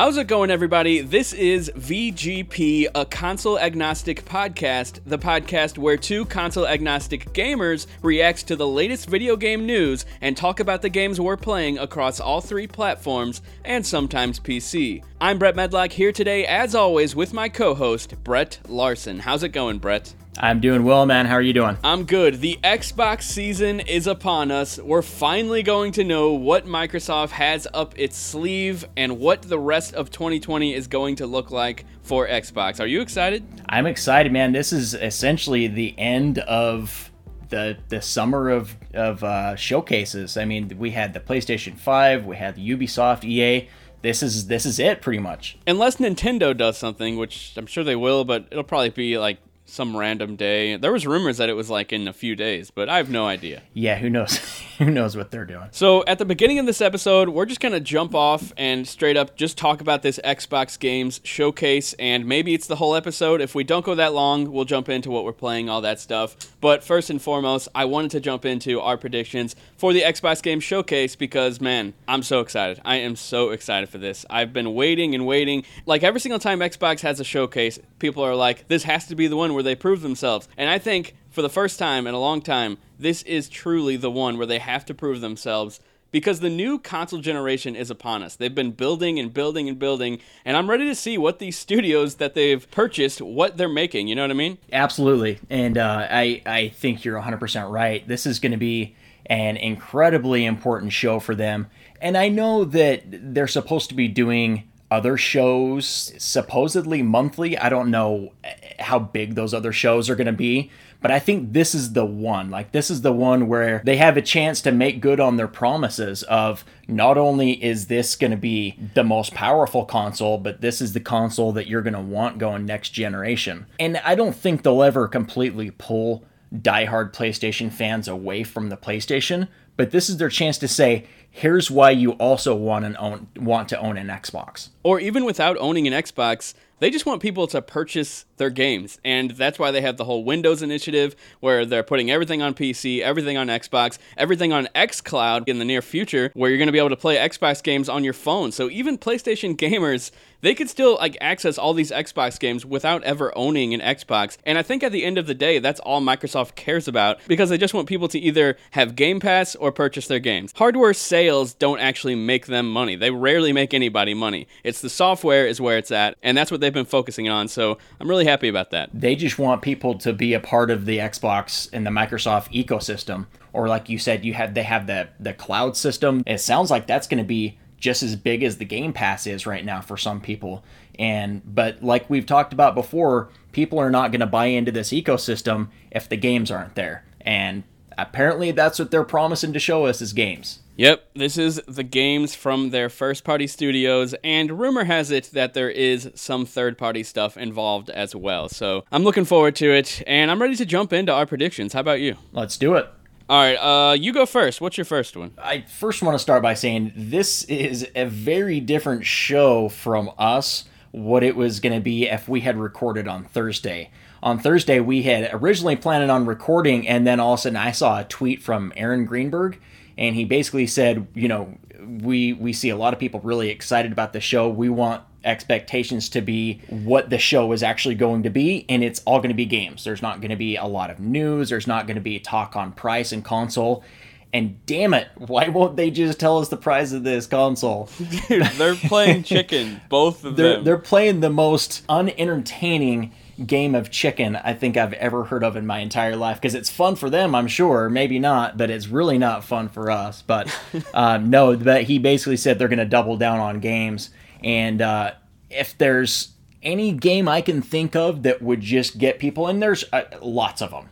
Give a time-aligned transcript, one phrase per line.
[0.00, 1.02] How's it going, everybody?
[1.02, 8.48] This is VGP, a console agnostic podcast, the podcast where two console agnostic gamers react
[8.48, 12.40] to the latest video game news and talk about the games we're playing across all
[12.40, 15.04] three platforms and sometimes PC.
[15.20, 19.18] I'm Brett Medlock here today, as always, with my co host, Brett Larson.
[19.18, 20.14] How's it going, Brett?
[20.38, 21.26] I'm doing well, man.
[21.26, 21.76] How are you doing?
[21.82, 22.40] I'm good.
[22.40, 24.78] The Xbox season is upon us.
[24.78, 29.92] We're finally going to know what Microsoft has up its sleeve and what the rest
[29.94, 32.80] of 2020 is going to look like for Xbox.
[32.80, 33.44] Are you excited?
[33.68, 34.52] I'm excited, man.
[34.52, 37.10] This is essentially the end of
[37.48, 40.36] the the summer of of uh, showcases.
[40.36, 43.68] I mean, we had the PlayStation 5, we had the Ubisoft, EA.
[44.02, 45.58] This is this is it pretty much.
[45.66, 49.38] Unless Nintendo does something, which I'm sure they will, but it'll probably be like
[49.70, 50.76] some random day.
[50.76, 53.26] There was rumors that it was like in a few days, but I have no
[53.26, 53.62] idea.
[53.72, 54.38] Yeah, who knows?
[54.78, 55.68] who knows what they're doing?
[55.70, 59.36] So at the beginning of this episode, we're just gonna jump off and straight up
[59.36, 63.40] just talk about this Xbox games showcase, and maybe it's the whole episode.
[63.40, 66.36] If we don't go that long, we'll jump into what we're playing, all that stuff.
[66.60, 70.64] But first and foremost, I wanted to jump into our predictions for the Xbox Games
[70.64, 72.80] Showcase because man, I'm so excited.
[72.84, 74.26] I am so excited for this.
[74.28, 75.64] I've been waiting and waiting.
[75.86, 79.26] Like every single time Xbox has a showcase, people are like, "This has to be
[79.26, 82.20] the one where they prove themselves." And I think for the first time in a
[82.20, 85.80] long time, this is truly the one where they have to prove themselves
[86.10, 88.36] because the new console generation is upon us.
[88.36, 92.16] They've been building and building and building, and I'm ready to see what these studios
[92.16, 94.08] that they've purchased, what they're making.
[94.08, 94.58] You know what I mean?
[94.72, 98.06] Absolutely, and uh, I I think you're 100% right.
[98.06, 101.68] This is going to be an incredibly important show for them,
[102.00, 107.56] and I know that they're supposed to be doing other shows supposedly monthly.
[107.56, 108.32] I don't know
[108.78, 112.04] how big those other shows are going to be, but I think this is the
[112.04, 112.50] one.
[112.50, 115.48] Like, this is the one where they have a chance to make good on their
[115.48, 120.80] promises of not only is this going to be the most powerful console, but this
[120.80, 123.66] is the console that you're going to want going next generation.
[123.78, 129.48] And I don't think they'll ever completely pull diehard PlayStation fans away from the PlayStation,
[129.80, 133.66] but this is their chance to say, here's why you also want an own want
[133.70, 134.68] to own an Xbox.
[134.82, 138.98] Or even without owning an Xbox, they just want people to purchase their games.
[139.04, 143.00] And that's why they have the whole Windows initiative where they're putting everything on PC,
[143.00, 146.78] everything on Xbox, everything on xCloud in the near future where you're going to be
[146.78, 148.50] able to play Xbox games on your phone.
[148.50, 150.10] So even PlayStation gamers,
[150.40, 154.38] they could still like access all these Xbox games without ever owning an Xbox.
[154.46, 157.50] And I think at the end of the day, that's all Microsoft cares about because
[157.50, 160.52] they just want people to either have Game Pass or purchase their games.
[160.56, 162.96] Hardware sales don't actually make them money.
[162.96, 164.46] They rarely make anybody money.
[164.64, 167.48] It's the software is where it's at, and that's what they've been focusing on.
[167.48, 168.90] So I'm really happy about that.
[168.92, 173.26] They just want people to be a part of the Xbox and the Microsoft ecosystem.
[173.52, 176.22] Or like you said, you have they have the the cloud system.
[176.26, 179.46] It sounds like that's going to be just as big as the Game Pass is
[179.46, 180.62] right now for some people.
[180.98, 184.90] And but like we've talked about before, people are not going to buy into this
[184.90, 187.04] ecosystem if the games aren't there.
[187.22, 187.64] And
[187.98, 190.60] apparently that's what they're promising to show us is games.
[190.76, 195.52] Yep, this is the games from their first party studios, and rumor has it that
[195.52, 198.48] there is some third party stuff involved as well.
[198.48, 201.74] So I'm looking forward to it, and I'm ready to jump into our predictions.
[201.74, 202.16] How about you?
[202.32, 202.88] Let's do it.
[203.28, 204.60] All right, uh, you go first.
[204.60, 205.32] What's your first one?
[205.38, 210.64] I first want to start by saying this is a very different show from us,
[210.92, 213.90] what it was going to be if we had recorded on Thursday.
[214.22, 217.72] On Thursday, we had originally planned on recording, and then all of a sudden I
[217.72, 219.58] saw a tweet from Aaron Greenberg
[220.00, 223.92] and he basically said, you know, we we see a lot of people really excited
[223.92, 224.48] about the show.
[224.48, 229.02] We want expectations to be what the show is actually going to be and it's
[229.04, 229.84] all going to be games.
[229.84, 232.56] There's not going to be a lot of news, there's not going to be talk
[232.56, 233.84] on price and console.
[234.32, 237.90] And damn it, why won't they just tell us the price of this console?
[238.28, 240.64] Dude, they're playing chicken, both of they're, them.
[240.64, 243.12] They're playing the most unentertaining
[243.46, 246.70] game of chicken I think I've ever heard of in my entire life because it's
[246.70, 250.22] fun for them, I'm sure, maybe not, but it's really not fun for us.
[250.22, 250.54] But
[250.94, 254.10] uh, no, but he basically said they're going to double down on games,
[254.42, 255.12] and uh,
[255.48, 256.32] if there's
[256.62, 260.60] any game I can think of that would just get people, and there's uh, lots
[260.60, 260.90] of them,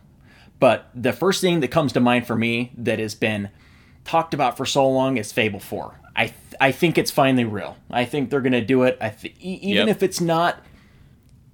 [0.59, 3.49] but the first thing that comes to mind for me that has been
[4.03, 5.99] talked about for so long is Fable 4.
[6.15, 7.77] I th- I think it's finally real.
[7.89, 8.97] I think they're going to do it.
[8.99, 9.95] I th- even yep.
[9.95, 10.61] if it's not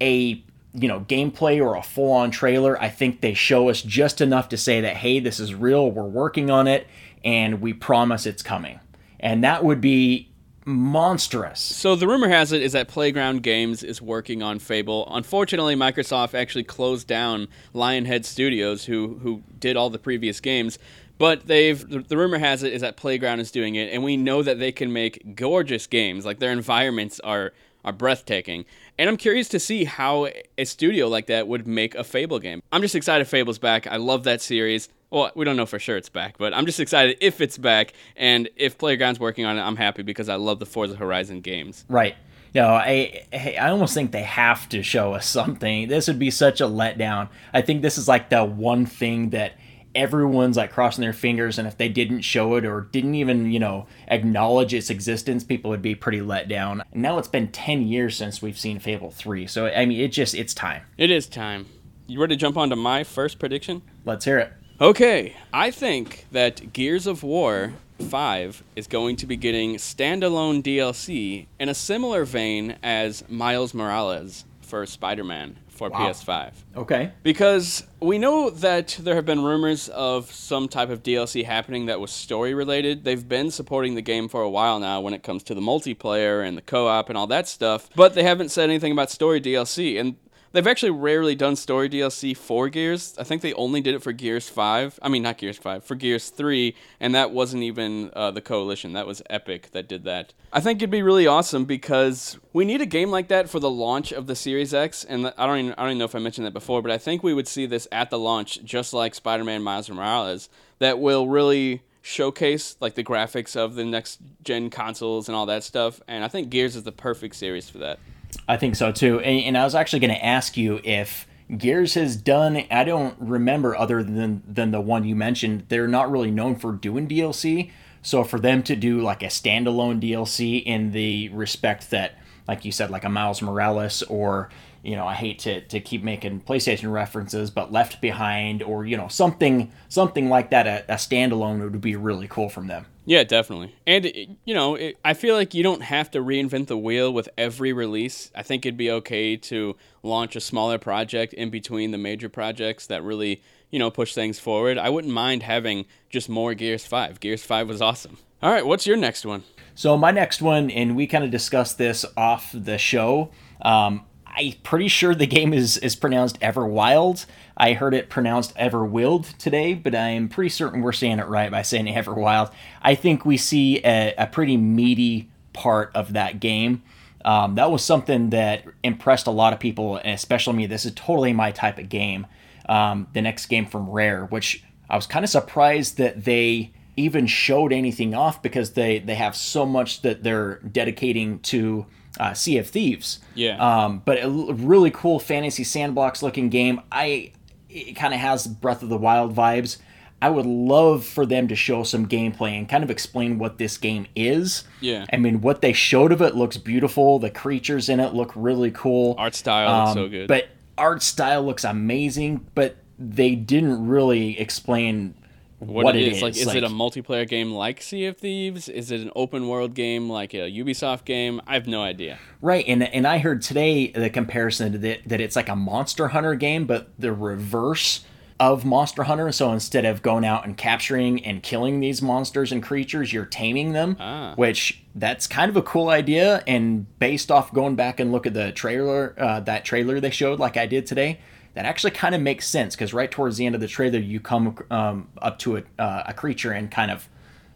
[0.01, 0.43] a
[0.75, 4.49] you know gameplay or a full on trailer i think they show us just enough
[4.49, 6.87] to say that hey this is real we're working on it
[7.23, 8.79] and we promise it's coming
[9.19, 10.29] and that would be
[10.65, 11.59] monstrous.
[11.59, 15.07] So the rumor has it is that Playground Games is working on Fable.
[15.11, 20.79] Unfortunately, Microsoft actually closed down Lionhead Studios, who who did all the previous games.
[21.17, 24.17] But they've the, the rumor has it is that Playground is doing it, and we
[24.17, 26.25] know that they can make gorgeous games.
[26.25, 27.53] Like their environments are
[27.85, 28.65] are breathtaking.
[28.97, 32.61] And I'm curious to see how a studio like that would make a Fable game.
[32.71, 33.87] I'm just excited Fable's back.
[33.87, 34.89] I love that series.
[35.09, 37.93] Well, we don't know for sure it's back, but I'm just excited if it's back.
[38.15, 41.85] And if Playground's working on it, I'm happy because I love the Forza Horizon games.
[41.89, 42.15] Right.
[42.53, 45.89] No, I I almost think they have to show us something.
[45.89, 47.27] This would be such a letdown.
[47.53, 49.53] I think this is like the one thing that
[49.95, 53.59] everyone's like crossing their fingers and if they didn't show it or didn't even you
[53.59, 57.87] know acknowledge its existence people would be pretty let down and now it's been 10
[57.87, 61.27] years since we've seen fable 3 so i mean it just it's time It is
[61.27, 61.67] time.
[62.07, 63.81] You ready to jump on to my first prediction?
[64.03, 64.51] let's hear it
[64.81, 67.71] Okay, I think that Gears of War
[68.09, 74.43] 5 is going to be getting standalone DLC in a similar vein as Miles Morales
[74.59, 76.07] for Spider Man for Wow.
[76.11, 76.51] PS5.
[76.77, 81.87] okay Because we know that there have been rumors of some type of DLC happening
[81.87, 83.03] that was story related.
[83.03, 86.45] They've been supporting the game for a while now when it comes to the multiplayer
[86.47, 89.41] and the co op and all that stuff, but they haven't said anything about story
[89.41, 89.99] DLC.
[89.99, 90.15] And
[90.55, 93.13] they've actually rarely done story DLC for Gears.
[93.19, 94.99] I think they only did it for Gears 5.
[95.01, 98.93] I mean, not Gears 5, for Gears 3, and that wasn't even uh, the Coalition.
[98.93, 100.33] That was Epic that did that.
[100.53, 103.69] I think it'd be really awesome because we need a game like that for the
[103.69, 105.03] launch of the Series X.
[105.03, 106.97] And I don't even, I don't even know if I mentioned that before, but I
[106.97, 110.47] think we would see this at the launch, just like Spider-Man Miles Morales,
[110.79, 115.63] that will really showcase like the graphics of the next gen consoles and all that
[115.63, 115.99] stuff.
[116.07, 117.99] And I think Gears is the perfect series for that.
[118.47, 119.19] I think so too.
[119.19, 122.63] And, and I was actually going to ask you if Gears has done.
[122.71, 125.65] I don't remember other than than the one you mentioned.
[125.69, 127.71] They're not really known for doing DLC.
[128.01, 132.71] So for them to do like a standalone DLC in the respect that, like you
[132.71, 134.49] said, like a Miles Morales or
[134.83, 138.97] you know, I hate to, to keep making PlayStation references, but Left Behind or you
[138.97, 142.85] know something something like that, a, a standalone would be really cool from them.
[143.05, 143.75] Yeah, definitely.
[143.85, 147.13] And it- you know, it, I feel like you don't have to reinvent the wheel
[147.13, 148.31] with every release.
[148.35, 152.87] I think it'd be okay to launch a smaller project in between the major projects
[152.87, 154.77] that really, you know, push things forward.
[154.77, 157.19] I wouldn't mind having just more Gears 5.
[157.19, 158.17] Gears 5 was awesome.
[158.41, 159.43] All right, what's your next one?
[159.75, 163.31] So my next one, and we kind of discussed this off the show.
[163.61, 164.05] Um,
[164.35, 167.25] I'm pretty sure the game is is pronounced Everwild.
[167.57, 171.49] I heard it pronounced Everwild today, but I am pretty certain we're saying it right
[171.49, 172.51] by saying Everwild.
[172.81, 176.83] I think we see a, a pretty meaty part of that game.
[177.23, 180.65] Um, that was something that impressed a lot of people, and especially me.
[180.67, 182.27] This is totally my type of game.
[182.67, 187.27] Um, the next game from Rare, which I was kind of surprised that they even
[187.27, 191.85] showed anything off because they they have so much that they're dedicating to
[192.19, 193.19] uh, Sea of Thieves.
[193.33, 193.57] Yeah.
[193.57, 196.81] Um, but a l- really cool fantasy sandbox looking game.
[196.91, 197.31] I
[197.69, 199.77] it kind of has Breath of the Wild vibes.
[200.21, 203.77] I would love for them to show some gameplay and kind of explain what this
[203.77, 204.63] game is.
[204.79, 205.05] Yeah.
[205.11, 207.19] I mean, what they showed of it looks beautiful.
[207.19, 209.15] The creatures in it look really cool.
[209.17, 210.27] Art style looks Um, so good.
[210.29, 210.47] But
[210.77, 215.15] art style looks amazing, but they didn't really explain
[215.59, 216.17] what, what it is.
[216.17, 216.23] is.
[216.23, 218.67] Like, is it a multiplayer game like Sea of Thieves?
[218.67, 221.41] Is it an open world game like a Ubisoft game?
[221.47, 222.19] I have no idea.
[222.41, 226.35] Right, and and I heard today the comparison that that it's like a Monster Hunter
[226.35, 228.03] game, but the reverse
[228.39, 229.31] of Monster Hunter.
[229.31, 233.73] So instead of going out and capturing and killing these monsters and creatures, you're taming
[233.73, 233.95] them.
[233.99, 234.33] Ah.
[234.35, 236.43] Which that's kind of a cool idea.
[236.45, 240.39] And based off going back and look at the trailer, uh, that trailer they showed,
[240.39, 241.19] like I did today,
[241.55, 244.19] that actually kind of makes sense because right towards the end of the trailer, you
[244.19, 247.09] come um, up to a, uh, a creature and kind of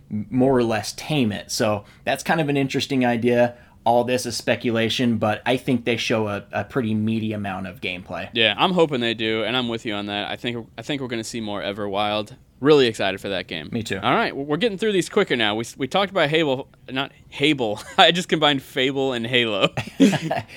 [0.09, 1.51] more or less tame it.
[1.51, 3.55] So that's kind of an interesting idea.
[3.85, 7.81] All this is speculation, but I think they show a, a pretty meaty amount of
[7.81, 8.29] gameplay.
[8.33, 10.29] Yeah, I'm hoping they do, and I'm with you on that.
[10.29, 12.35] I think I think we're going to see more Everwild.
[12.59, 13.69] Really excited for that game.
[13.71, 13.97] Me too.
[13.99, 15.55] All right, we're getting through these quicker now.
[15.55, 17.79] We, we talked about Halo, not Hable.
[17.97, 19.69] I just combined Fable and Halo.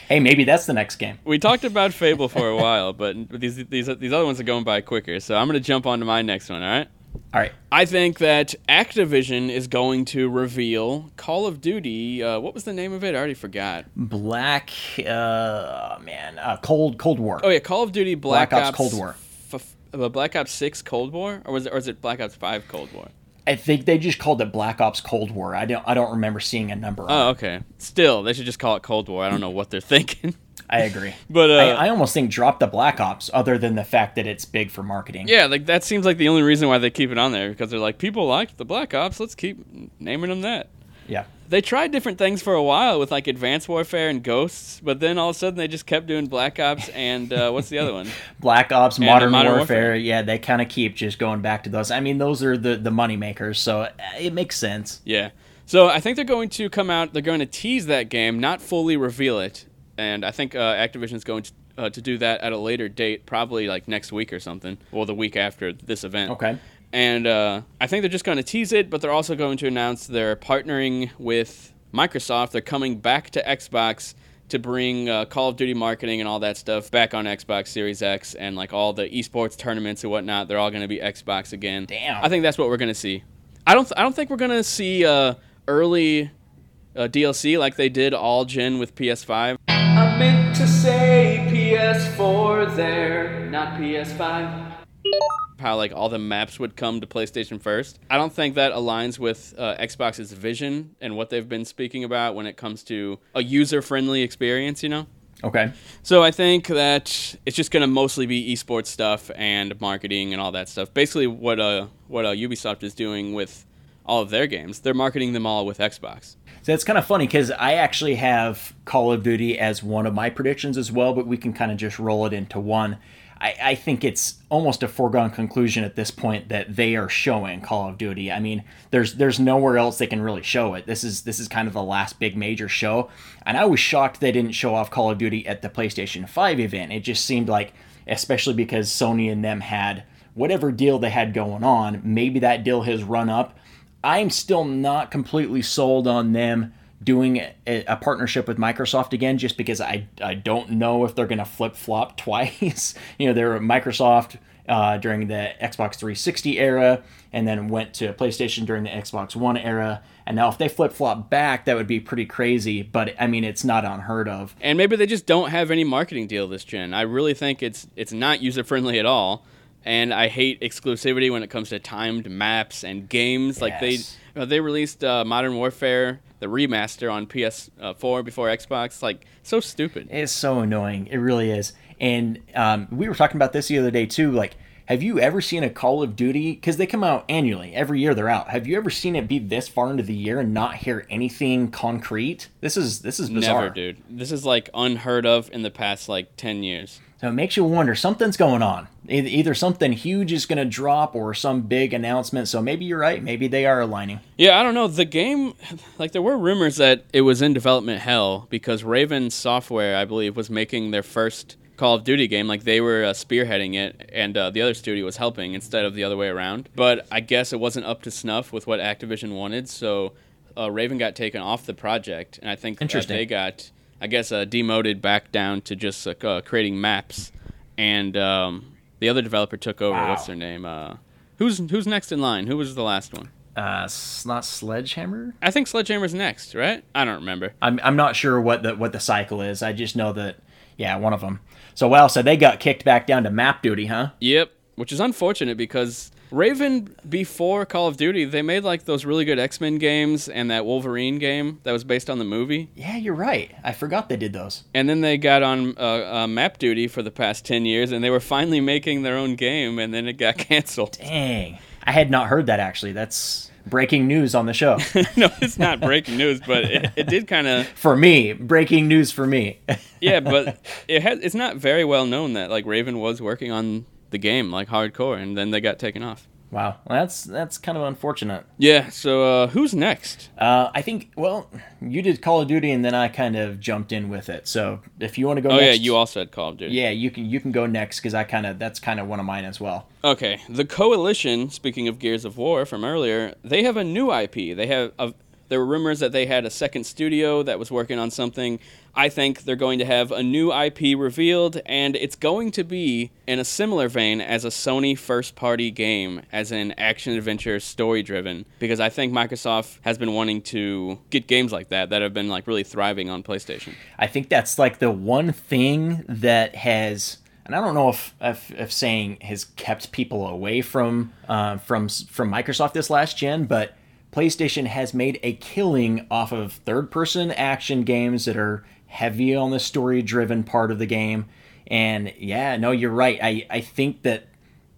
[0.08, 1.18] Hey, maybe that's the next game.
[1.24, 4.64] we talked about Fable for a while, but these these these other ones are going
[4.64, 5.20] by quicker.
[5.20, 6.60] So I'm going to jump on to my next one.
[6.62, 6.88] All right.
[7.34, 7.52] All right.
[7.70, 12.22] I think that Activision is going to reveal Call of Duty.
[12.22, 13.14] Uh, what was the name of it?
[13.14, 13.86] I already forgot.
[13.96, 17.40] Black, uh, man, uh, Cold Cold War.
[17.42, 19.16] Oh yeah, Call of Duty Black, Black Ops Cold War.
[19.52, 22.34] F- uh, Black Ops Six Cold War, or was it, or is it Black Ops
[22.34, 23.08] Five Cold War?
[23.46, 25.56] I think they just called it Black Ops Cold War.
[25.56, 27.60] I don't I don't remember seeing a number Oh, okay.
[27.78, 29.24] Still, they should just call it Cold War.
[29.24, 30.34] I don't know what they're thinking.
[30.72, 31.14] I agree.
[31.30, 34.26] But, uh, I, I almost think drop the Black Ops, other than the fact that
[34.26, 35.28] it's big for marketing.
[35.28, 37.70] yeah, like that seems like the only reason why they keep it on there because
[37.70, 39.20] they're like people like the Black Ops.
[39.20, 39.64] Let's keep
[40.00, 40.68] naming them that.
[41.08, 41.24] Yeah.
[41.48, 45.18] they tried different things for a while with like Advanced Warfare and Ghosts, but then
[45.18, 47.92] all of a sudden they just kept doing Black Ops and uh, what's the other
[47.92, 48.08] one?
[48.40, 49.96] Black Ops, And, Modern, Modern Warfare, Warfare.
[49.96, 51.90] yeah, they kind of keep just going back to those.
[51.90, 55.00] I mean, those are the the money makers, so uh, it makes sense.
[55.04, 55.30] Yeah.
[55.66, 57.12] So I think they're going to come out.
[57.12, 59.66] They're going to tease that game, not fully reveal it.
[60.02, 63.24] And I think uh, Activision's going to, uh, to do that at a later date,
[63.24, 66.32] probably like next week or something, or the week after this event.
[66.32, 66.58] Okay.
[66.92, 69.68] And uh, I think they're just going to tease it, but they're also going to
[69.68, 72.50] announce they're partnering with Microsoft.
[72.50, 74.14] They're coming back to Xbox
[74.48, 78.02] to bring uh, Call of Duty marketing and all that stuff back on Xbox Series
[78.02, 80.48] X and like all the esports tournaments and whatnot.
[80.48, 81.86] They're all going to be Xbox again.
[81.86, 82.22] Damn.
[82.22, 83.22] I think that's what we're going to see.
[83.66, 83.84] I don't.
[83.84, 85.34] Th- I don't think we're going to see uh,
[85.68, 86.30] early
[86.96, 89.81] uh, DLC like they did all gen with PS5.
[90.22, 94.70] I meant to say PS4 there, not PS5
[95.58, 97.98] how like all the maps would come to PlayStation first.
[98.08, 102.36] I don't think that aligns with uh, Xbox's vision and what they've been speaking about
[102.36, 104.84] when it comes to a user-friendly experience.
[104.84, 105.06] You know.
[105.42, 105.72] Okay.
[106.04, 110.40] So I think that it's just going to mostly be esports stuff and marketing and
[110.40, 110.94] all that stuff.
[110.94, 113.66] Basically, what uh what uh, Ubisoft is doing with
[114.04, 116.36] all of their games, they're marketing them all with Xbox.
[116.62, 120.14] So it's kind of funny because I actually have Call of Duty as one of
[120.14, 122.98] my predictions as well, but we can kind of just roll it into one.
[123.42, 127.60] I, I think it's almost a foregone conclusion at this point that they are showing
[127.60, 128.30] Call of Duty.
[128.30, 130.86] I mean, there's there's nowhere else they can really show it.
[130.86, 133.10] This is this is kind of the last big major show,
[133.44, 136.60] and I was shocked they didn't show off Call of Duty at the PlayStation 5
[136.60, 136.92] event.
[136.92, 137.74] It just seemed like,
[138.06, 140.04] especially because Sony and them had
[140.34, 143.58] whatever deal they had going on, maybe that deal has run up.
[144.04, 149.56] I'm still not completely sold on them doing a, a partnership with Microsoft again, just
[149.56, 152.94] because I, I don't know if they're going to flip flop twice.
[153.18, 158.12] you know, they were Microsoft uh, during the Xbox 360 era, and then went to
[158.12, 160.02] PlayStation during the Xbox One era.
[160.24, 162.82] And now, if they flip flop back, that would be pretty crazy.
[162.82, 164.54] But I mean, it's not unheard of.
[164.60, 166.94] And maybe they just don't have any marketing deal this gen.
[166.94, 169.44] I really think it's it's not user friendly at all.
[169.84, 173.60] And I hate exclusivity when it comes to timed maps and games.
[173.60, 174.16] Like they Yes.
[174.36, 179.02] uh, they released uh, Modern Warfare the remaster on PS4 before Xbox.
[179.02, 180.08] Like so stupid.
[180.10, 181.06] It's so annoying.
[181.08, 181.72] It really is.
[182.00, 184.32] And um, we were talking about this the other day too.
[184.32, 184.56] Like,
[184.92, 186.52] have you ever seen a Call of Duty?
[186.52, 187.74] Because they come out annually.
[187.74, 188.50] Every year they're out.
[188.50, 191.70] Have you ever seen it be this far into the year and not hear anything
[191.70, 192.48] concrete?
[192.60, 193.62] This is this is bizarre.
[193.62, 194.02] Never, dude.
[194.08, 197.00] This is like unheard of in the past like ten years.
[197.22, 198.88] So it makes you wonder something's going on.
[199.08, 202.48] Either something huge is going to drop or some big announcement.
[202.48, 203.22] So maybe you're right.
[203.22, 204.18] Maybe they are aligning.
[204.36, 204.88] Yeah, I don't know.
[204.88, 205.54] The game,
[205.98, 210.36] like, there were rumors that it was in development hell because Raven Software, I believe,
[210.36, 212.46] was making their first Call of Duty game.
[212.46, 215.94] Like, they were uh, spearheading it, and uh, the other studio was helping instead of
[215.94, 216.68] the other way around.
[216.76, 220.12] But I guess it wasn't up to snuff with what Activision wanted, so
[220.56, 223.16] uh, Raven got taken off the project, and I think Interesting.
[223.16, 227.32] they got, I guess, uh, demoted back down to just uh, uh, creating maps,
[227.76, 229.98] and um, the other developer took over.
[229.98, 230.10] Wow.
[230.10, 230.64] What's their name?
[230.64, 230.98] Uh,
[231.38, 232.46] who's who's next in line?
[232.46, 233.30] Who was the last one?
[233.56, 233.88] Uh,
[234.24, 235.34] not Sledgehammer.
[235.42, 236.84] I think Sledgehammer's next, right?
[236.94, 237.54] I don't remember.
[237.60, 239.64] I'm I'm not sure what the what the cycle is.
[239.64, 240.36] I just know that
[240.76, 241.40] yeah, one of them.
[241.74, 244.10] So wow, so they got kicked back down to map duty, huh?
[244.20, 249.26] Yep, which is unfortunate because Raven before Call of Duty, they made like those really
[249.26, 252.70] good X-Men games and that Wolverine game that was based on the movie.
[252.74, 253.54] Yeah, you're right.
[253.62, 254.64] I forgot they did those.
[254.72, 258.02] And then they got on uh, uh, map duty for the past 10 years and
[258.02, 260.96] they were finally making their own game and then it got canceled.
[260.98, 262.92] Dang, I had not heard that actually.
[262.92, 264.76] That's breaking news on the show
[265.16, 268.32] no, it's not breaking news, but it, it did kind of for me.
[268.32, 269.60] Breaking news for me.
[270.00, 273.86] yeah, but it has it's not very well known that like Raven was working on
[274.10, 276.28] the game like hardcore and then they got taken off.
[276.52, 278.44] Wow, well, that's that's kind of unfortunate.
[278.58, 280.28] Yeah, so uh, who's next?
[280.38, 283.90] Uh, I think well, you did Call of Duty, and then I kind of jumped
[283.90, 284.46] in with it.
[284.46, 286.74] So if you want to go, Oh next, yeah, you also had Call of Duty.
[286.74, 289.18] yeah, you can you can go next because I kind of that's kind of one
[289.18, 289.88] of mine as well.
[290.04, 291.50] Okay, the Coalition.
[291.50, 294.56] Speaking of Gears of War from earlier, they have a new IP.
[294.56, 295.14] They have a,
[295.52, 298.58] there were rumors that they had a second studio that was working on something.
[298.94, 303.10] I think they're going to have a new IP revealed, and it's going to be
[303.26, 308.46] in a similar vein as a Sony first-party game, as in action adventure, story-driven.
[308.60, 312.30] Because I think Microsoft has been wanting to get games like that that have been
[312.30, 313.74] like really thriving on PlayStation.
[313.98, 318.50] I think that's like the one thing that has, and I don't know if if,
[318.52, 323.74] if saying has kept people away from uh, from from Microsoft this last gen, but
[324.12, 329.50] PlayStation has made a killing off of third person action games that are heavy on
[329.50, 331.24] the story driven part of the game.
[331.66, 333.18] And yeah, no, you're right.
[333.22, 334.26] I, I think that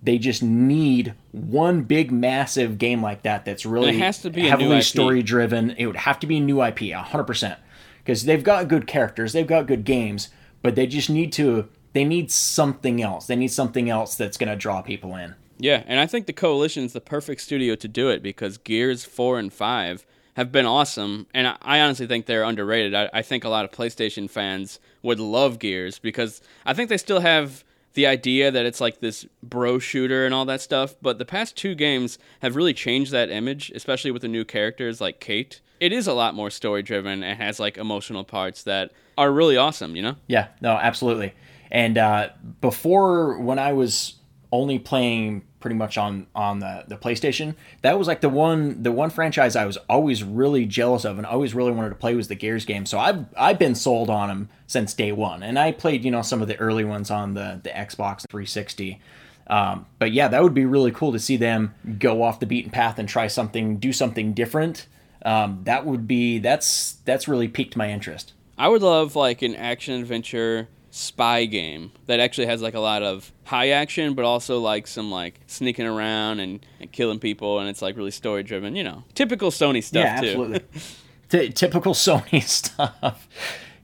[0.02, 4.42] They just need one big, massive game like that that's really it has to be
[4.50, 5.70] heavily story driven.
[5.70, 7.56] It would have to be a new IP, 100%.
[8.04, 10.28] Because they've got good characters, they've got good games,
[10.60, 13.26] but they just need to, they need something else.
[13.26, 15.34] They need something else that's going to draw people in.
[15.64, 19.38] Yeah, and I think the Coalition's the perfect studio to do it because Gears 4
[19.38, 20.04] and 5
[20.36, 22.94] have been awesome, and I- I honestly think they're underrated.
[22.94, 26.98] I, I think a lot of PlayStation fans would love Gears because I think they
[26.98, 31.16] still have the idea that it's like this bro shooter and all that stuff, but
[31.18, 35.18] the past two games have really changed that image, especially with the new characters like
[35.18, 35.62] Kate.
[35.80, 39.56] It is a lot more story driven and has like emotional parts that are really
[39.56, 40.16] awesome, you know?
[40.26, 41.32] Yeah, no, absolutely.
[41.70, 42.28] And uh,
[42.60, 44.16] before, when I was
[44.52, 48.92] only playing pretty much on on the, the PlayStation, that was like the one the
[48.92, 52.28] one franchise I was always really jealous of and always really wanted to play was
[52.28, 52.84] the Gears game.
[52.84, 56.20] So I've I've been sold on them since day one, and I played you know
[56.20, 59.00] some of the early ones on the the Xbox 360.
[59.46, 62.70] Um, but yeah, that would be really cool to see them go off the beaten
[62.70, 64.86] path and try something, do something different.
[65.24, 68.34] Um, that would be that's that's really piqued my interest.
[68.58, 73.02] I would love like an action adventure spy game that actually has like a lot
[73.02, 77.68] of high action but also like some like sneaking around and, and killing people and
[77.68, 80.60] it's like really story driven you know typical sony stuff yeah, too absolutely.
[81.28, 83.28] T- typical Sony stuff.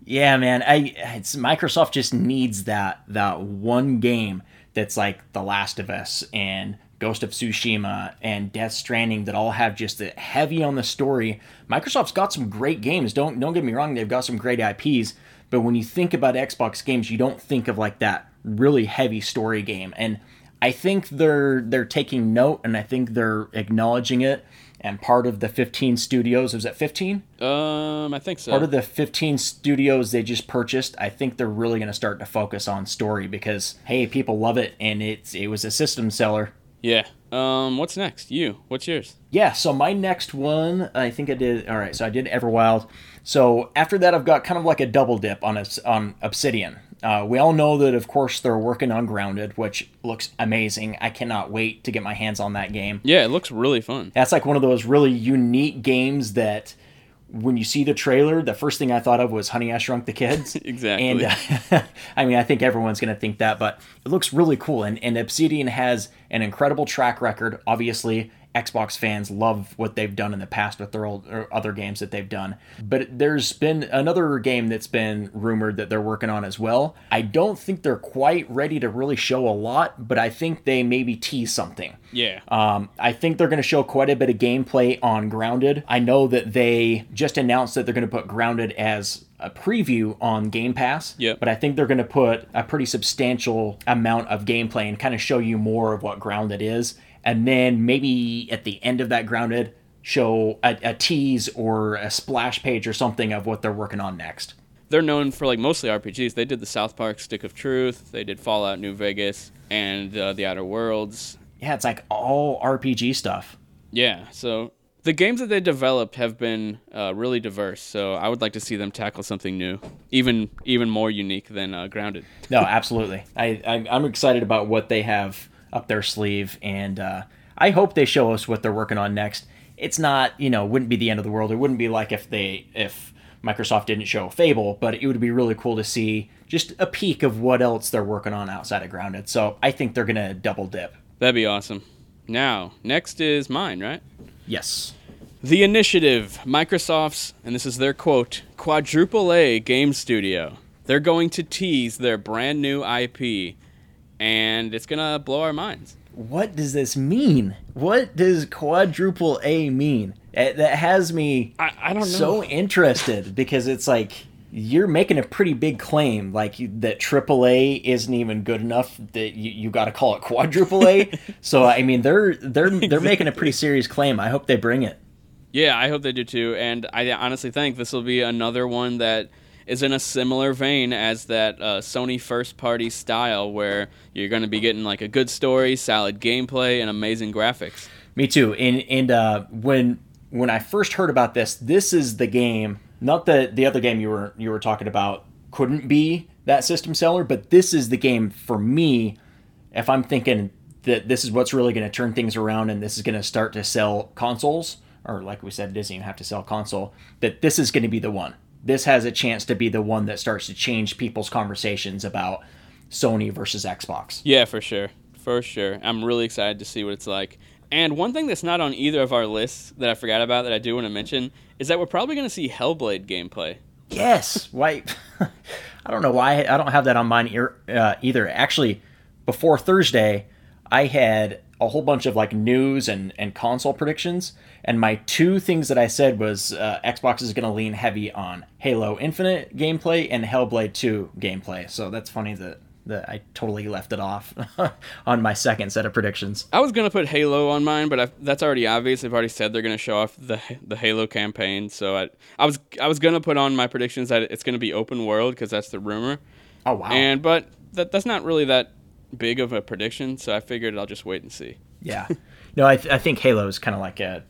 [0.05, 0.63] Yeah, man.
[0.63, 4.43] I it's Microsoft just needs that that one game
[4.75, 9.53] that's like The Last of Us and Ghost of Tsushima and Death Stranding that all
[9.53, 11.41] have just a heavy on the story.
[11.69, 13.13] Microsoft's got some great games.
[13.13, 15.15] Don't don't get me wrong, they've got some great IPs,
[15.51, 19.21] but when you think about Xbox games, you don't think of like that really heavy
[19.21, 19.93] story game.
[19.97, 20.19] And
[20.63, 24.45] I think they're they're taking note and I think they're acknowledging it.
[24.83, 27.23] And part of the 15 studios, was that 15?
[27.43, 31.49] um i think so Part of the 15 studios they just purchased, I think they're
[31.49, 35.35] really going to start to focus on story because hey, people love it and it's
[35.35, 36.53] it was a system seller.
[36.83, 41.35] yeah um what's next you what's yours Yeah, so my next one, I think I
[41.35, 41.69] did.
[41.69, 42.89] All right, so I did Everwild.
[43.23, 46.79] So after that, I've got kind of like a double dip on on Obsidian.
[47.03, 50.99] Uh, we all know that, of course, they're working on Grounded, which looks amazing.
[51.01, 53.01] I cannot wait to get my hands on that game.
[53.05, 56.75] yeah it looks really fun That's like one of those really unique games that
[57.33, 60.05] when you see the trailer, the first thing I thought of was Honey I Shrunk
[60.05, 60.57] the Kids.
[60.65, 61.09] Exactly.
[61.09, 61.23] And
[61.71, 61.83] uh,
[62.17, 64.83] I mean, I think everyone's going to think that, but it looks really cool.
[64.83, 67.61] And, and Obsidian has an incredible track record.
[67.67, 71.73] Obviously, Xbox fans love what they've done in the past with their old, or other
[71.73, 72.57] games that they've done.
[72.83, 76.97] But there's been another game that's been rumored that they're working on as well.
[77.13, 80.83] I don't think they're quite ready to really show a lot, but I think they
[80.83, 81.97] maybe tease something.
[82.13, 85.85] yeah Um, I think they're going to show quite a bit of gameplay on Grounded.
[85.87, 90.17] I know that they just announced that they're going to put Grounded as a preview
[90.21, 91.15] on Game Pass.
[91.19, 91.41] Yep.
[91.41, 95.15] But I think they're going to put a pretty substantial amount of gameplay and kind
[95.15, 96.95] of show you more of what Grounded is.
[97.25, 102.11] And then maybe at the end of that Grounded, show a, a tease or a
[102.11, 104.55] splash page or something of what they're working on next.
[104.89, 108.25] they're known for like mostly rpgs they did the south park stick of truth they
[108.25, 113.59] did fallout new vegas and uh, the outer worlds Yeah, it's like all RPG stuff.
[113.93, 117.83] Yeah, so the games that they developed have been uh, really diverse.
[117.83, 119.79] So I would like to see them tackle something new,
[120.11, 122.25] even even more unique than uh, Grounded.
[122.49, 123.25] No, absolutely.
[123.37, 127.23] I, I I'm excited about what they have up their sleeve, and uh,
[127.57, 129.47] I hope they show us what they're working on next.
[129.77, 131.51] It's not, you know, wouldn't be the end of the world.
[131.51, 135.31] It wouldn't be like if they if Microsoft didn't show Fable, but it would be
[135.31, 138.91] really cool to see just a peek of what else they're working on outside of
[138.91, 139.29] Grounded.
[139.29, 140.95] So I think they're gonna double dip.
[141.19, 141.83] That'd be awesome.
[142.27, 144.03] Now, next is mine, right?
[144.47, 144.95] Yes.
[145.43, 150.59] The Initiative, Microsoft's, and this is their quote, quadruple A game studio.
[150.85, 153.57] They're going to tease their brand new IP,
[154.21, 155.97] and it's gonna blow our minds.
[156.13, 157.57] What does this mean?
[157.75, 160.15] What does quadruple A mean?
[160.35, 162.07] Eh, That has me I, I don't know.
[162.07, 168.13] so interested because it's like you're making a pretty big claim like that AAA isn't
[168.13, 171.09] even good enough that you, you got to call it quadruple A.
[171.41, 174.21] so I mean they're they're they're making a pretty serious claim.
[174.21, 174.99] I hope they bring it.
[175.53, 176.55] Yeah, I hope they do too.
[176.57, 179.31] And I honestly think this will be another one that
[179.71, 184.43] is in a similar vein as that uh, Sony first party style, where you're going
[184.43, 187.89] to be getting like a good story, solid gameplay, and amazing graphics.
[188.17, 188.53] Me too.
[188.55, 192.81] And and uh, when when I first heard about this, this is the game.
[193.01, 196.93] Not the the other game you were you were talking about couldn't be that system
[196.93, 199.19] seller, but this is the game for me.
[199.73, 200.51] If I'm thinking
[200.83, 203.23] that this is what's really going to turn things around and this is going to
[203.23, 206.93] start to sell consoles, or like we said, it doesn't even have to sell console.
[207.21, 208.35] That this is going to be the one.
[208.63, 212.41] This has a chance to be the one that starts to change people's conversations about
[212.91, 214.21] Sony versus Xbox.
[214.25, 214.91] Yeah, for sure.
[215.19, 215.79] For sure.
[215.83, 217.39] I'm really excited to see what it's like.
[217.73, 220.53] And one thing that's not on either of our lists that I forgot about that
[220.53, 223.59] I do want to mention is that we're probably going to see Hellblade gameplay.
[223.89, 224.49] Yes.
[224.53, 224.83] Why?
[225.21, 228.29] I don't know why I don't have that on mine ear, uh, either.
[228.29, 228.83] Actually,
[229.25, 230.27] before Thursday,
[230.71, 234.33] I had a whole bunch of like news and, and console predictions.
[234.65, 238.11] And my two things that I said was uh, Xbox is going to lean heavy
[238.13, 241.69] on Halo Infinite gameplay and Hellblade 2 gameplay.
[241.71, 244.35] So that's funny that that I totally left it off
[245.07, 246.47] on my second set of predictions.
[246.53, 249.03] I was gonna put Halo on mine, but I, that's already obvious.
[249.03, 251.69] They've already said they're gonna show off the the Halo campaign.
[251.69, 254.73] So I I was I was gonna put on my predictions that it's gonna be
[254.73, 256.19] open world because that's the rumor.
[256.67, 256.89] Oh wow!
[256.89, 258.73] And but that that's not really that
[259.17, 261.59] big of a prediction, so I figured I'll just wait and see.
[261.83, 262.09] Yeah.
[262.57, 264.25] No, I, th- I think Halo is kind of like a.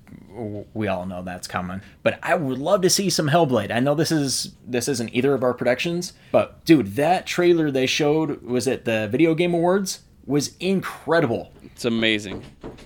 [0.74, 3.72] We all know that's coming, but I would love to see some Hellblade.
[3.72, 7.86] I know this is this isn't either of our predictions, but dude, that trailer they
[7.86, 11.52] showed was at the Video Game Awards was incredible.
[11.64, 12.44] It's amazing.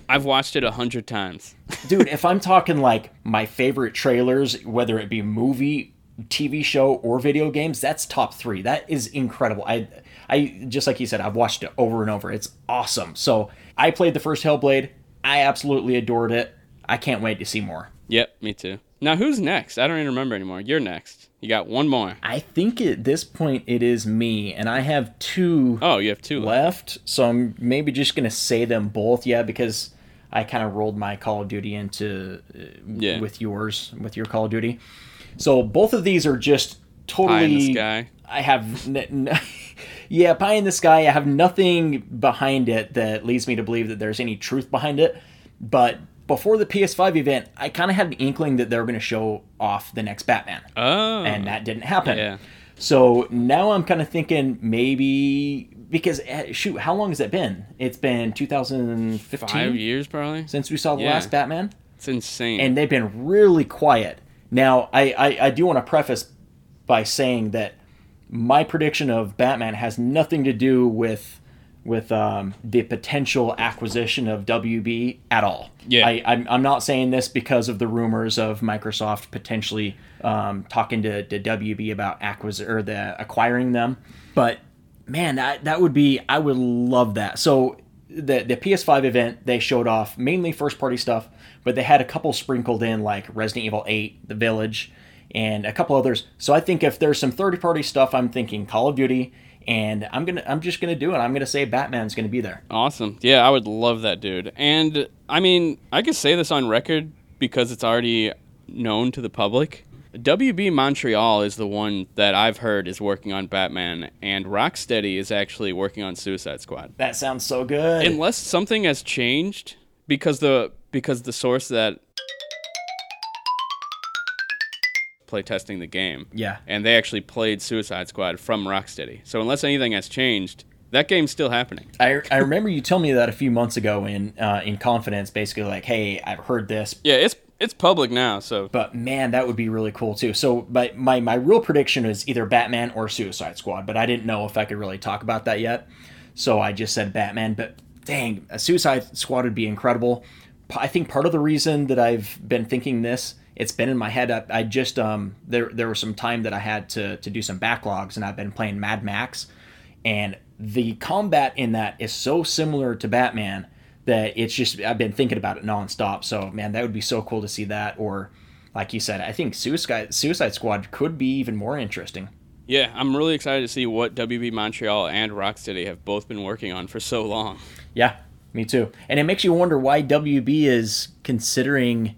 [0.09, 1.53] I've watched it a hundred times.
[1.87, 5.93] dude, if I'm talking like my favorite trailers, whether it be movie,
[6.29, 8.61] TV show, or video games, that's top three.
[8.61, 9.63] That is incredible.
[9.67, 9.87] I
[10.29, 12.31] I just like you said, I've watched it over and over.
[12.31, 13.15] It's awesome.
[13.15, 14.89] So I played the first Hellblade.
[15.23, 16.55] I absolutely adored it.
[16.87, 17.89] I can't wait to see more.
[18.07, 18.79] Yep, me too.
[19.01, 19.77] Now who's next?
[19.77, 20.61] I don't even remember anymore.
[20.61, 21.29] You're next.
[21.41, 22.17] You got one more.
[22.23, 25.79] I think at this point it is me, and I have two.
[25.81, 26.97] Oh, you have two left.
[26.97, 29.25] left so I'm maybe just gonna say them both.
[29.27, 29.91] Yeah, because
[30.31, 33.19] I kind of rolled my Call of Duty into uh, yeah.
[33.19, 34.79] with yours with your Call of Duty.
[35.37, 37.39] So both of these are just totally.
[37.39, 38.09] Pie in the sky.
[38.27, 38.87] I have.
[38.87, 39.39] N- n-
[40.09, 40.99] yeah, pie in the sky.
[40.99, 44.99] I have nothing behind it that leads me to believe that there's any truth behind
[44.99, 45.21] it.
[45.59, 48.95] But before the PS5 event, I kind of had an inkling that they were going
[48.95, 50.61] to show off the next Batman.
[50.75, 51.23] Oh.
[51.23, 52.17] And that didn't happen.
[52.17, 52.37] Yeah.
[52.77, 57.65] So now I'm kind of thinking maybe because eh, shoot, how long has it been?
[57.79, 59.47] It's been 2015.
[59.47, 61.13] Five years probably since we saw the yeah.
[61.13, 61.71] last Batman.
[61.95, 62.59] It's insane.
[62.59, 64.19] And they've been really quiet.
[64.51, 66.31] Now I I, I do want to preface
[66.85, 67.75] by saying that
[68.29, 71.41] my prediction of Batman has nothing to do with
[71.83, 75.69] with um, the potential acquisition of WB at all.
[75.87, 80.65] Yeah, I, I'm, I'm not saying this because of the rumors of Microsoft potentially um,
[80.67, 83.97] talking to, to WB about acquis or the acquiring them,
[84.33, 84.59] but
[85.07, 87.39] man, that that would be I would love that.
[87.39, 87.77] So
[88.09, 91.29] the the PS5 event they showed off mainly first party stuff,
[91.63, 94.91] but they had a couple sprinkled in like Resident Evil 8, The Village,
[95.35, 96.25] and a couple others.
[96.37, 99.33] So I think if there's some third party stuff, I'm thinking Call of Duty,
[99.67, 101.17] and I'm gonna I'm just gonna do it.
[101.17, 102.63] I'm gonna say Batman's gonna be there.
[102.71, 103.19] Awesome.
[103.21, 104.53] Yeah, I would love that, dude.
[104.55, 108.31] And I mean, I could say this on record because it's already
[108.67, 109.85] known to the public.
[110.13, 115.29] WB Montreal is the one that I've heard is working on Batman, and Rocksteady is
[115.29, 116.93] actually working on Suicide Squad.
[116.95, 118.07] That sounds so good.
[118.07, 119.75] Unless something has changed,
[120.07, 121.99] because the because the source that
[125.27, 126.27] play testing the game.
[126.33, 126.57] Yeah.
[126.67, 129.21] And they actually played Suicide Squad from Rocksteady.
[129.23, 131.91] So unless anything has changed, that game's still happening.
[131.99, 135.29] I, I remember you telling me that a few months ago in uh, in confidence,
[135.29, 136.95] basically like, hey, I've heard this.
[137.03, 138.67] Yeah, it's it's public now, so.
[138.67, 140.33] But man, that would be really cool too.
[140.33, 144.25] So, my my my real prediction is either Batman or Suicide Squad, but I didn't
[144.25, 145.87] know if I could really talk about that yet.
[146.35, 147.53] So I just said Batman.
[147.53, 150.23] But dang, a Suicide Squad would be incredible.
[150.75, 154.09] I think part of the reason that I've been thinking this it's been in my
[154.09, 154.31] head.
[154.31, 157.41] I, I, just um there there was some time that I had to to do
[157.41, 159.47] some backlogs, and I've been playing Mad Max,
[160.03, 163.67] and the combat in that is so similar to Batman
[164.05, 166.23] that it's just I've been thinking about it nonstop.
[166.23, 167.95] So man, that would be so cool to see that.
[167.97, 168.31] Or
[168.73, 172.29] like you said, I think Suicide Suicide Squad could be even more interesting.
[172.67, 176.71] Yeah, I'm really excited to see what WB Montreal and Rocksteady have both been working
[176.71, 177.59] on for so long.
[177.93, 178.17] Yeah,
[178.53, 178.91] me too.
[179.07, 182.15] And it makes you wonder why WB is considering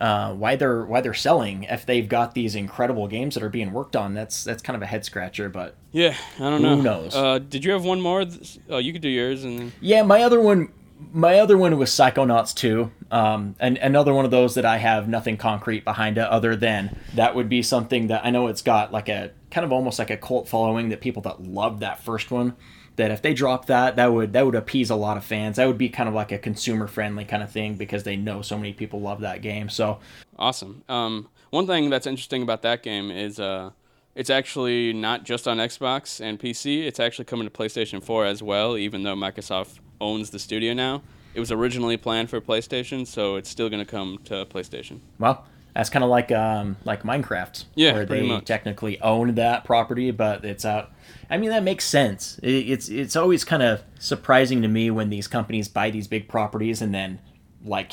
[0.00, 3.72] uh, why they're why they're selling if they've got these incredible games that are being
[3.72, 4.14] worked on.
[4.14, 6.76] That's that's kind of a head scratcher, but yeah, I don't know.
[6.76, 7.14] Who knows?
[7.14, 8.24] Uh, did you have one more?
[8.68, 9.72] Oh, you could do yours and then...
[9.80, 10.72] yeah, my other one.
[11.12, 15.08] My other one was Psychonauts 2, um, and another one of those that I have
[15.08, 18.92] nothing concrete behind it other than that would be something that I know it's got
[18.92, 22.30] like a kind of almost like a cult following that people that loved that first
[22.30, 22.54] one
[23.00, 25.56] that if they drop that, that would that would appease a lot of fans.
[25.56, 28.42] That would be kind of like a consumer friendly kind of thing because they know
[28.42, 29.68] so many people love that game.
[29.68, 30.00] So
[30.38, 30.82] awesome.
[30.88, 33.70] Um, one thing that's interesting about that game is uh,
[34.14, 36.86] it's actually not just on Xbox and PC.
[36.86, 41.02] It's actually coming to PlayStation 4 as well, even though Microsoft owns the studio now.
[41.32, 45.00] It was originally planned for PlayStation, so it's still going to come to PlayStation.
[45.18, 48.44] Well, That's kind of like um, like Minecraft, Yeah, where they much.
[48.44, 50.90] technically own that property, but it's out.
[51.28, 52.38] I mean, that makes sense.
[52.42, 56.28] It, it's it's always kind of surprising to me when these companies buy these big
[56.28, 57.20] properties and then
[57.64, 57.92] like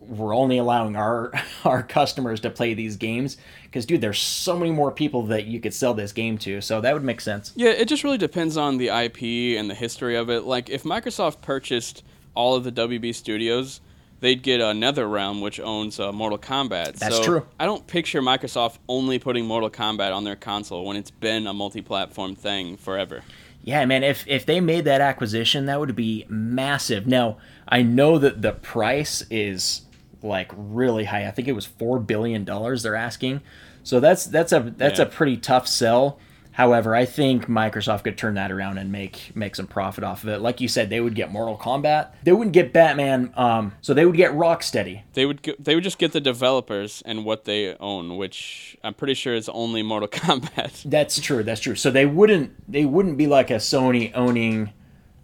[0.00, 1.32] we're only allowing our
[1.64, 5.60] our customers to play these games because dude, there's so many more people that you
[5.60, 7.52] could sell this game to, so that would make sense.
[7.54, 9.22] Yeah, it just really depends on the IP
[9.58, 10.42] and the history of it.
[10.44, 12.02] Like, if Microsoft purchased
[12.34, 13.80] all of the WB studios,
[14.20, 16.96] they'd get uh, NetherRealm, which owns uh, Mortal Kombat.
[16.96, 17.46] That's so true.
[17.58, 21.52] I don't picture Microsoft only putting Mortal Kombat on their console when it's been a
[21.54, 23.22] multi-platform thing forever.
[23.62, 27.06] Yeah, man, if if they made that acquisition, that would be massive.
[27.06, 27.36] Now,
[27.68, 29.82] I know that the price is
[30.22, 31.26] like really high.
[31.26, 33.40] I think it was 4 billion dollars they're asking.
[33.82, 35.04] So that's that's a that's Yeah.
[35.06, 36.18] a pretty tough sell.
[36.60, 40.28] However, I think Microsoft could turn that around and make make some profit off of
[40.28, 40.40] it.
[40.42, 42.10] Like you said, they would get Mortal Kombat.
[42.22, 45.00] They wouldn't get Batman um so they would get Rocksteady.
[45.14, 49.14] They would they would just get the developers and what they own, which I'm pretty
[49.14, 50.82] sure is only Mortal Kombat.
[50.84, 51.42] That's true.
[51.42, 51.76] That's true.
[51.76, 54.70] So they wouldn't they wouldn't be like a Sony owning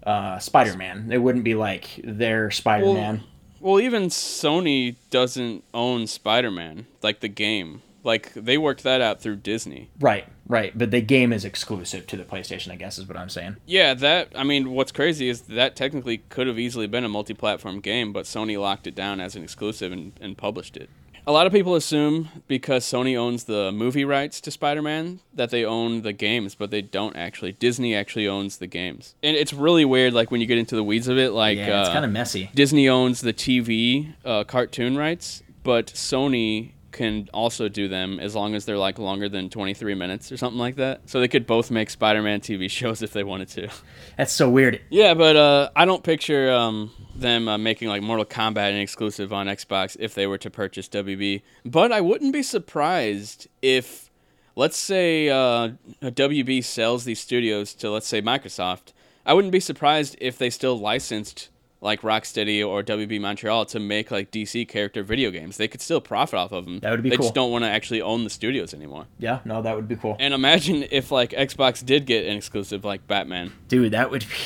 [0.04, 1.08] uh Spider-Man.
[1.08, 3.24] They wouldn't be like their Spider-Man.
[3.60, 7.82] Well, even Sony doesn't own Spider-Man, like the game.
[8.04, 9.90] Like they worked that out through Disney.
[10.00, 10.76] Right, right.
[10.76, 13.56] But the game is exclusive to the PlayStation, I guess is what I'm saying.
[13.66, 17.80] Yeah, that I mean, what's crazy is that technically could have easily been a multi-platform
[17.80, 20.90] game, but Sony locked it down as an exclusive and, and published it.
[21.28, 25.64] A lot of people assume because Sony owns the movie rights to Spider-Man that they
[25.64, 27.50] own the games, but they don't actually.
[27.50, 30.12] Disney actually owns the games, and it's really weird.
[30.12, 32.12] Like when you get into the weeds of it, like Yeah, it's uh, kind of
[32.12, 32.48] messy.
[32.54, 38.54] Disney owns the TV uh, cartoon rights, but Sony can also do them as long
[38.54, 41.08] as they're like longer than 23 minutes or something like that.
[41.08, 43.68] So they could both make Spider-Man TV shows if they wanted to.
[44.16, 44.80] That's so weird.
[44.90, 49.32] Yeah, but uh, I don't picture um, them uh, making like Mortal Kombat an exclusive
[49.32, 51.42] on Xbox if they were to purchase WB.
[51.64, 54.10] But I wouldn't be surprised if,
[54.56, 55.70] let's say, uh,
[56.02, 58.92] WB sells these studios to, let's say, Microsoft.
[59.24, 61.50] I wouldn't be surprised if they still licensed
[61.80, 65.56] like Rocksteady or WB Montreal to make like DC character video games.
[65.56, 66.80] They could still profit off of them.
[66.80, 67.26] That would be they cool.
[67.26, 69.06] just don't want to actually own the studios anymore.
[69.18, 70.16] Yeah, no, that would be cool.
[70.18, 73.52] And imagine if like Xbox did get an exclusive like Batman.
[73.68, 74.36] Dude, that would be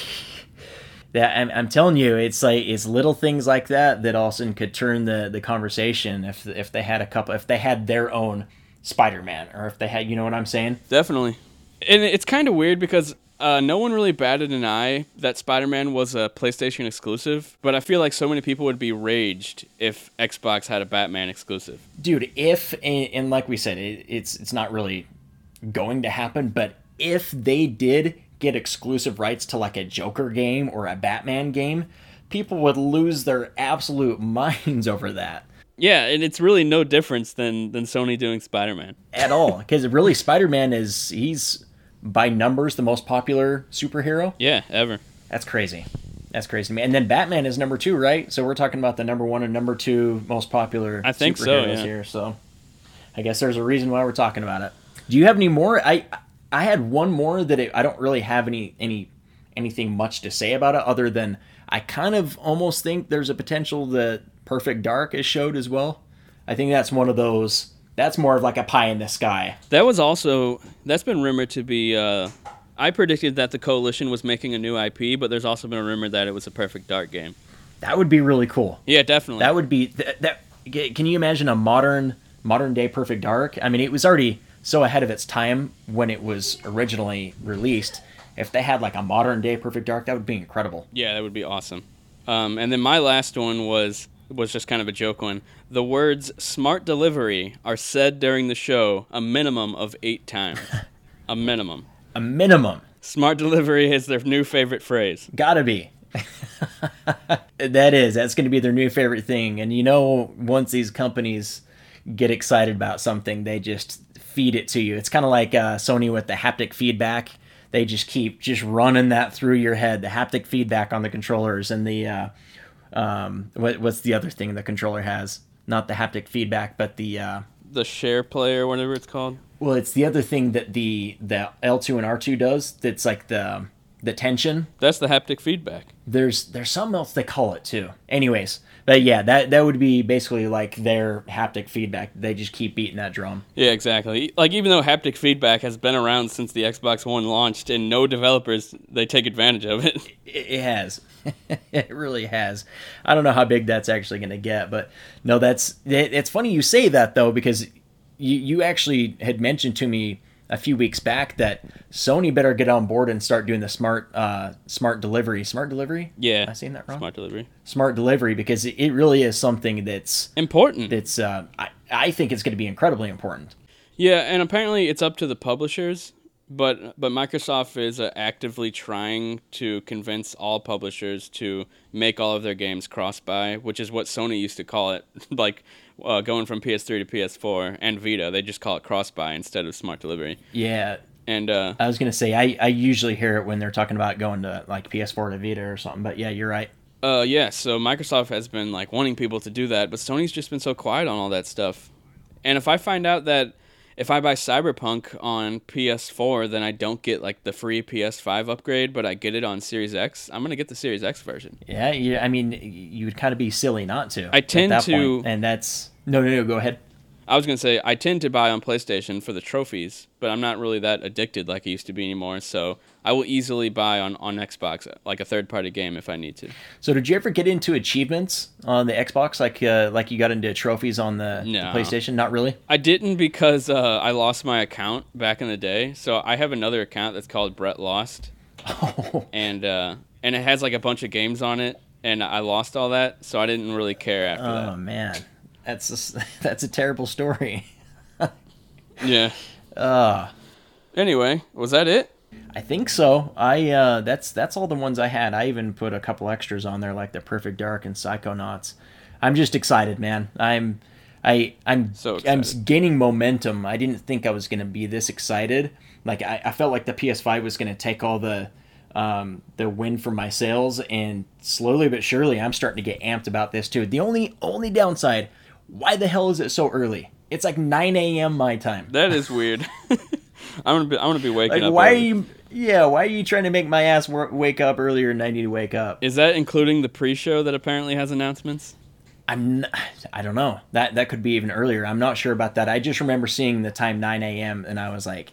[1.13, 4.75] that I'm, I'm telling you, it's like it's little things like that that also could
[4.75, 8.47] turn the the conversation if if they had a couple if they had their own
[8.83, 10.81] Spider-Man or if they had, you know what I'm saying?
[10.89, 11.37] Definitely.
[11.87, 15.67] And it's kind of weird because uh, no one really batted an eye that Spider
[15.67, 19.67] Man was a PlayStation exclusive, but I feel like so many people would be raged
[19.79, 21.81] if Xbox had a Batman exclusive.
[22.01, 25.07] dude if and, and like we said it, it's it's not really
[25.73, 30.71] going to happen but if they did get exclusive rights to like a joker game
[30.73, 31.85] or a batman game
[32.31, 35.45] people would lose their absolute minds over that
[35.77, 38.95] Yeah, and it's really no difference than, than Sony doing Spider Man.
[39.13, 41.65] at all because really spider-man is he's
[42.03, 44.35] by numbers the most popular superhero?
[44.39, 44.99] Yeah, ever.
[45.29, 45.87] that's crazy.
[46.31, 46.83] That's crazy to me.
[46.83, 48.33] And then batman is number two right?
[48.33, 51.47] So we're talking about the number one and number two most popular I think so,
[51.47, 51.83] superheroes yeah.
[51.83, 52.37] here so
[53.17, 54.73] i guess there's a reason why we're talking about it.
[55.09, 55.85] Do you have any more?
[55.85, 56.07] I
[56.53, 59.09] i had one more that it, i don't really have any any
[59.57, 61.37] anything much to say about it other than
[61.69, 66.03] i kind of almost think there's a potential that perfect dark is showed as well.
[66.45, 69.57] I think that's one of those that's more of like a pie in the sky
[69.71, 71.97] That was also, that's been rumored to be.
[71.97, 72.31] Uh,
[72.79, 75.85] I predicted that the Coalition was making a new IP, but there's also been a
[75.85, 77.35] rumor that it was a Perfect Dark game.
[77.81, 79.41] that would be really cool Yeah, definitely.
[79.41, 80.41] That would be that, that.
[80.95, 83.59] Can you imagine a modern modern day Perfect Dark?
[83.61, 88.01] I mean, it was already so ahead of its time when it was originally released.
[88.37, 90.87] If they had like a modern day Perfect Dark, that would be incredible.
[90.93, 91.83] Yeah, that would be awesome.
[92.27, 95.43] Um, and then my last one was was just kind of a joke one.
[95.71, 100.61] The words "smart delivery" are said during the show a minimum of eight times.
[101.29, 101.87] a minimum.
[102.15, 105.31] A minimum, Smart delivery is their new favorite phrase.
[105.33, 105.91] gotta be.
[107.59, 108.15] that is.
[108.15, 109.61] That's going to be their new favorite thing.
[109.61, 111.63] And you know, once these companies
[112.17, 114.97] get excited about something, they just feed it to you.
[114.97, 117.31] It's kind of like uh, Sony with the haptic feedback.
[117.71, 120.03] They just keep just running that through your head.
[120.03, 122.29] The haptic feedback on the controllers and the uh,
[122.93, 125.41] um, what, what's the other thing the controller has?
[125.67, 127.41] Not the haptic feedback, but the uh,
[127.73, 129.39] The share play or whatever it's called.
[129.61, 132.73] well, it's the other thing that the the L two and R two does.
[132.73, 133.67] That's like the
[134.03, 134.67] the tension.
[134.81, 135.95] That's the haptic feedback.
[136.07, 137.91] There's there's something else they call it too.
[138.09, 142.11] Anyways, but yeah, that that would be basically like their haptic feedback.
[142.17, 143.45] They just keep beating that drum.
[143.55, 144.33] Yeah, exactly.
[144.37, 148.09] Like even though haptic feedback has been around since the Xbox One launched, and no
[148.09, 149.97] developers they take advantage of it.
[150.27, 151.01] It, it has.
[151.73, 152.65] it really has.
[153.05, 154.91] I don't know how big that's actually going to get, but
[155.23, 157.67] no, that's it, it's funny you say that though because
[158.19, 162.69] you you actually had mentioned to me a few weeks back that Sony better get
[162.69, 165.45] on board and start doing the smart uh, smart delivery.
[165.45, 166.13] Smart delivery?
[166.19, 166.99] Yeah, Am I saying that wrong?
[166.99, 167.49] smart delivery.
[167.65, 170.91] Smart delivery because it, really is something that's Important.
[170.91, 173.55] that's uh, I I think it's going to be incredibly important.
[173.97, 176.13] Yeah, and apparently it's up to the publishers,
[176.49, 182.43] but but Microsoft is uh, actively trying to convince all publishers to make all of
[182.43, 185.63] their games cross-buy, which is what Sony used to call it, like
[186.05, 188.31] uh, going from PS3 to PS4 and Vita.
[188.31, 190.39] They just call it cross-buy instead of smart delivery.
[190.53, 190.99] Yeah.
[191.27, 194.19] And uh, I was gonna say I, I usually hear it when they're talking about
[194.19, 196.71] going to like PS4 to Vita or something, but yeah, you're right.
[197.03, 200.51] uh, yeah, so Microsoft has been like wanting people to do that, but Sony's just
[200.51, 201.91] been so quiet on all that stuff.
[202.43, 203.53] And if I find out that
[203.97, 208.93] if I buy Cyberpunk on PS4, then I don't get like the free PS5 upgrade,
[208.93, 211.59] but I get it on Series X, I'm gonna get the Series X version.
[211.69, 212.25] Yeah, yeah.
[212.25, 214.31] I mean, you would kind of be silly not to.
[214.33, 216.45] I tend that to- point, and that's no, no, no.
[216.45, 216.79] Go ahead.
[217.29, 220.41] I was gonna say I tend to buy on PlayStation for the trophies, but I'm
[220.41, 222.41] not really that addicted like I used to be anymore.
[222.41, 226.17] So I will easily buy on on Xbox like a third party game if I
[226.17, 226.49] need to.
[226.81, 230.33] So, did you ever get into achievements on the Xbox, like uh, like you got
[230.33, 231.73] into trophies on the, the No.
[231.73, 232.15] PlayStation?
[232.15, 232.57] Not really.
[232.69, 235.93] I didn't because uh, I lost my account back in the day.
[235.95, 238.33] So I have another account that's called Brett Lost,
[238.67, 242.41] Oh, and uh, and it has like a bunch of games on it, and I
[242.41, 244.69] lost all that, so I didn't really care after that.
[244.71, 245.17] oh man,
[245.65, 247.67] that's just, that's a terrible story.
[249.03, 249.33] Yeah.
[249.77, 250.29] Uh,
[250.97, 252.11] Anyway, was that it?
[252.55, 253.33] I think so.
[253.37, 255.35] I uh, that's that's all the ones I had.
[255.35, 258.75] I even put a couple extras on there, like the Perfect Dark and Psychonauts.
[259.23, 260.29] I'm just excited, man.
[260.39, 260.81] I'm
[261.23, 263.65] I I'm So I'm gaining momentum.
[263.65, 265.71] I didn't think I was gonna be this excited.
[266.05, 268.51] Like I, I felt like the PS5 was gonna take all the
[268.97, 273.29] um, the win from my sails, and slowly but surely, I'm starting to get amped
[273.29, 273.87] about this too.
[273.87, 275.29] The only only downside,
[275.71, 277.11] why the hell is it so early?
[277.31, 278.37] It's like 9 a.m.
[278.37, 278.89] my time.
[278.91, 279.67] That is weird.
[279.91, 279.99] I'm
[280.65, 281.73] gonna be I'm gonna be waking Like, up.
[281.73, 282.27] why are you?
[282.51, 285.43] Yeah, why are you trying to make my ass wake up earlier than I need
[285.43, 286.03] to wake up?
[286.03, 288.75] Is that including the pre-show that apparently has announcements?
[289.29, 289.65] I'm.
[289.65, 289.71] N-
[290.13, 290.59] I don't know.
[290.73, 291.87] That that could be even earlier.
[291.87, 292.69] I'm not sure about that.
[292.69, 294.65] I just remember seeing the time 9 a.m.
[294.67, 295.33] and I was like,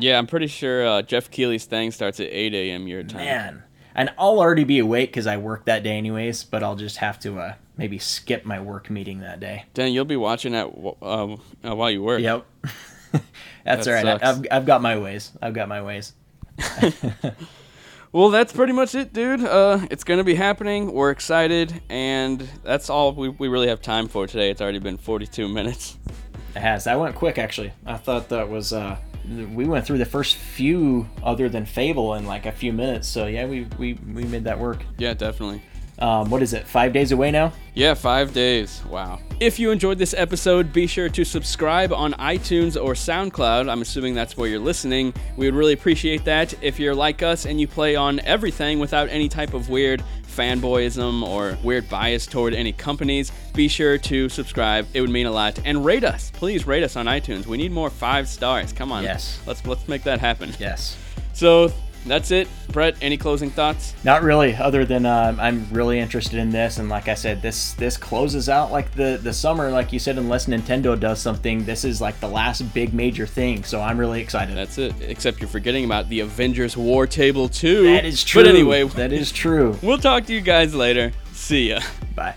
[0.00, 2.88] Yeah, I'm pretty sure uh, Geoff Keighley's thing starts at 8 a.m.
[2.88, 3.24] your time.
[3.24, 3.62] man.
[3.94, 6.42] And I'll already be awake because I work that day anyways.
[6.42, 9.64] But I'll just have to uh, maybe skip my work meeting that day.
[9.74, 10.66] Dan, you'll be watching that
[11.02, 12.20] uh, uh, while you work.
[12.20, 12.44] Yep.
[13.64, 14.22] That's That all right.
[14.22, 15.32] I, I've, I've got my ways.
[15.42, 16.12] I've got my ways.
[18.16, 19.44] Well, that's pretty much it, dude.
[19.44, 20.90] Uh, it's gonna be happening.
[20.90, 24.50] We're excited, and that's all we, we really have time for today.
[24.50, 25.98] It's already been 42 minutes.
[26.54, 26.84] It has.
[26.84, 27.72] That went quick, actually.
[27.84, 28.72] I thought that was.
[28.72, 28.96] Uh,
[29.52, 33.06] we went through the first few, other than Fable, in like a few minutes.
[33.06, 34.82] So yeah, we we, we made that work.
[34.96, 35.60] Yeah, definitely.
[35.98, 36.66] Um, what is it?
[36.66, 37.52] Five days away now.
[37.74, 38.82] Yeah, five days.
[38.88, 39.20] Wow.
[39.40, 43.70] If you enjoyed this episode, be sure to subscribe on iTunes or SoundCloud.
[43.70, 45.12] I'm assuming that's where you're listening.
[45.36, 46.54] We would really appreciate that.
[46.62, 51.22] If you're like us and you play on everything without any type of weird fanboyism
[51.22, 54.86] or weird bias toward any companies, be sure to subscribe.
[54.92, 55.58] It would mean a lot.
[55.64, 56.30] And rate us.
[56.30, 57.46] Please rate us on iTunes.
[57.46, 58.72] We need more five stars.
[58.72, 59.02] Come on.
[59.02, 59.40] Yes.
[59.46, 60.54] Let's let's make that happen.
[60.58, 60.96] Yes.
[61.32, 61.72] So
[62.06, 62.48] that's it.
[62.72, 63.94] Brett, any closing thoughts?
[64.04, 64.54] Not really.
[64.54, 68.48] Other than uh, I'm really interested in this, and like I said, this this closes
[68.48, 71.64] out like the the summer, like you said, unless Nintendo does something.
[71.64, 74.56] This is like the last big major thing, so I'm really excited.
[74.56, 74.94] That's it.
[75.00, 77.84] Except you're forgetting about the Avengers War Table 2.
[77.94, 78.42] that is true.
[78.42, 79.78] But anyway, that is true.
[79.82, 81.12] we'll talk to you guys later.
[81.32, 81.80] See ya.
[82.14, 82.34] Bye.